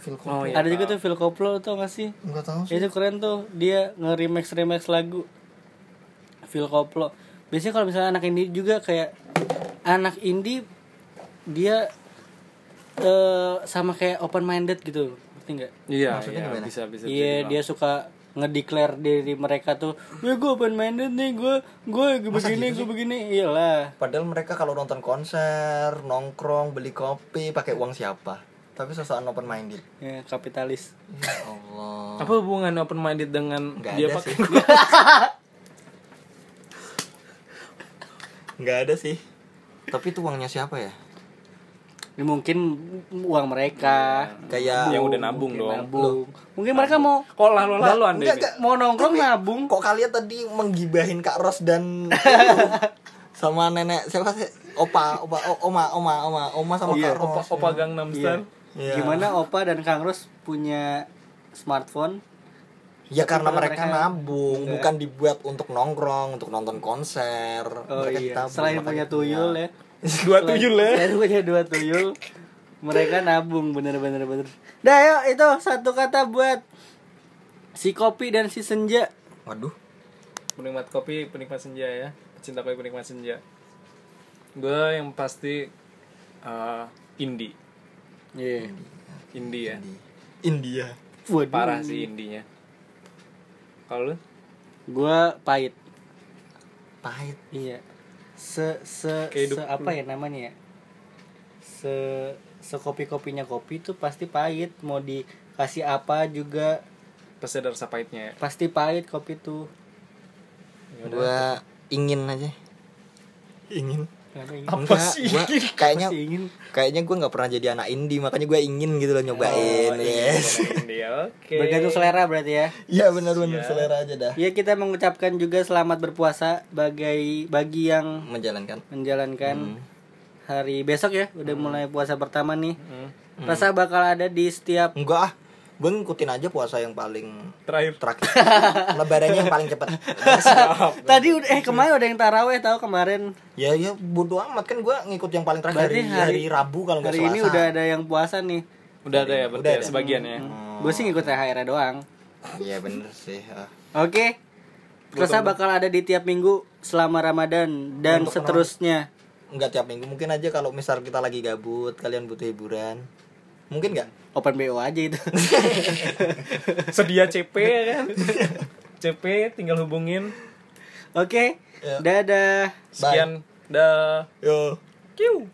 [0.05, 2.13] Phil Oh, iya, ada juga tuh Phil Koplo tuh gak sih?
[2.21, 2.77] Enggak tahu sih.
[2.77, 5.25] itu keren tuh dia nge-remix remix lagu.
[6.45, 7.09] Phil Koplo.
[7.49, 9.13] Biasanya kalau misalnya anak indie juga kayak
[9.89, 10.61] anak indie
[11.43, 11.89] dia
[12.95, 16.63] eh sama kayak open minded gitu ngerti nggak iya Maksudnya iya gimana?
[16.63, 21.53] bisa bisa iya dia suka ngedeclare diri mereka tuh gue gue open minded nih gue
[21.85, 27.91] gue begini gue begini iyalah Padahal mereka kalau nonton konser, nongkrong, beli kopi, pakai uang
[27.91, 28.37] siapa?
[28.71, 29.81] Tapi sosokan open minded.
[29.99, 32.21] ya kapitalis Ya Allah.
[32.21, 34.37] apa hubungan open minded dengan Nggak dia ada pakai sih.
[38.59, 39.15] Nggak ada sih.
[39.89, 40.91] Tapi itu uangnya siapa ya?
[42.11, 42.57] ini mungkin
[43.13, 48.19] uang mereka Kayak yang udah nabung dong nabung mungkin mereka mau kok lalu lalu anda
[48.19, 48.43] Enggak, ini?
[48.43, 48.53] enggak.
[48.59, 52.11] mau nongkrong Tapi nabung Kok kalian tadi menggibahin Kak Ros dan
[53.39, 54.51] sama nenek siapa sih?
[54.75, 57.47] Opa, opa, o- oma, oma, oma, oma sama Iya, Kak opa Ros.
[57.49, 58.43] opa Gangnam Style
[58.75, 58.99] Iya.
[58.99, 61.07] gimana Opa dan Kang Ros punya
[61.51, 62.19] smartphone
[63.09, 64.73] Ya karena Tapi mereka, mereka- nabung, Enggak.
[64.77, 67.65] bukan dibuat untuk nongkrong, untuk nonton konser.
[67.65, 68.27] oh mereka iya.
[68.37, 69.67] ditabung, selain punya tuyul ya.
[70.29, 70.91] Dua tuyul ya?
[70.95, 72.15] Selain punya dua tuyul
[72.79, 74.47] mereka nabung bener-bener bener
[74.79, 76.63] dah yuk itu satu kata buat
[77.75, 79.11] si kopi dan si senja.
[79.43, 79.71] Waduh.
[80.55, 82.09] penikmat kopi penikmat senja ya.
[82.39, 83.39] Pecinta kopi penikmat senja.
[84.55, 85.67] Gue yang pasti
[86.43, 86.87] uh,
[87.19, 87.55] indie
[88.35, 88.71] iya.
[89.35, 89.77] Indie ya.
[90.43, 90.87] India.
[91.27, 91.51] Waduh.
[91.51, 92.41] parah sih indinya
[93.89, 94.15] kalau lu?
[94.85, 95.73] Gua pahit.
[97.01, 97.35] Pahit.
[97.49, 97.81] iya.
[98.37, 100.53] Se se se apa ya namanya ya?
[101.59, 101.95] Se
[102.61, 104.69] sekopi kopinya kopi tuh pasti pahit.
[104.85, 106.85] Mau dikasih apa juga
[107.41, 108.31] pasti ada rasa pahitnya ya?
[108.37, 109.65] pasti pahit kopi tuh.
[111.09, 111.57] Gua
[111.89, 112.53] ingin aja.
[113.73, 114.18] Ingin.
[114.29, 114.61] Ingin?
[114.63, 115.41] Enggak, gua
[115.79, 116.43] kayaknya Pasti ingin?
[116.69, 120.61] kayaknya gue nggak pernah jadi anak indie makanya gue ingin gitu loh nyobain Oh, yes.
[120.61, 121.55] indie oke.
[121.55, 122.67] Bergantung selera berarti ya?
[122.85, 124.33] Iya benar-benar selera aja dah.
[124.35, 128.85] Ya kita mengucapkan juga selamat berpuasa bagi bagi yang menjalankan.
[128.87, 129.81] menjalankan
[130.45, 131.25] hari besok ya.
[131.33, 132.77] Udah mulai puasa pertama nih.
[132.77, 133.09] Hmm.
[133.41, 135.33] rasa bakal ada di setiap enggak ah
[135.79, 137.95] gue ngikutin aja puasa yang paling terakhir.
[137.95, 138.27] terakhir.
[138.99, 139.87] Lebarannya yang paling cepat
[141.07, 143.31] tadi udah eh kemarin udah yang taraweh tahu kemarin.
[143.55, 144.67] Ya ya bodo amat.
[144.67, 145.87] Kan gue ngikut yang paling terakhir.
[145.87, 148.67] Hari, hari- hari Rabu kalau nggak hari ini udah ada yang puasa nih.
[149.07, 149.87] Udah ada ya berarti Udah ya, ada.
[149.87, 150.39] sebagian ya?
[150.83, 151.95] Gue sih ngikut THR doang.
[152.59, 153.67] Iya bener sih ah.
[154.03, 154.35] oke.
[155.15, 159.07] Rasa bakal ada di tiap minggu selama Ramadan dan Untuk seterusnya.
[159.55, 162.99] Nggak tiap minggu mungkin aja kalau misal kita lagi gabut kalian butuh hiburan
[163.69, 164.09] mungkin nggak?
[164.37, 165.17] Open BO aja itu.
[166.95, 168.05] Sedia CP ya kan?
[169.01, 169.23] CP
[169.57, 170.29] tinggal hubungin.
[171.17, 171.57] Oke.
[171.79, 171.97] Ya.
[172.03, 172.75] dadah.
[172.93, 173.41] Sekian.
[173.71, 174.27] Dah.
[174.43, 174.77] Yo.
[175.17, 175.49] Kiu.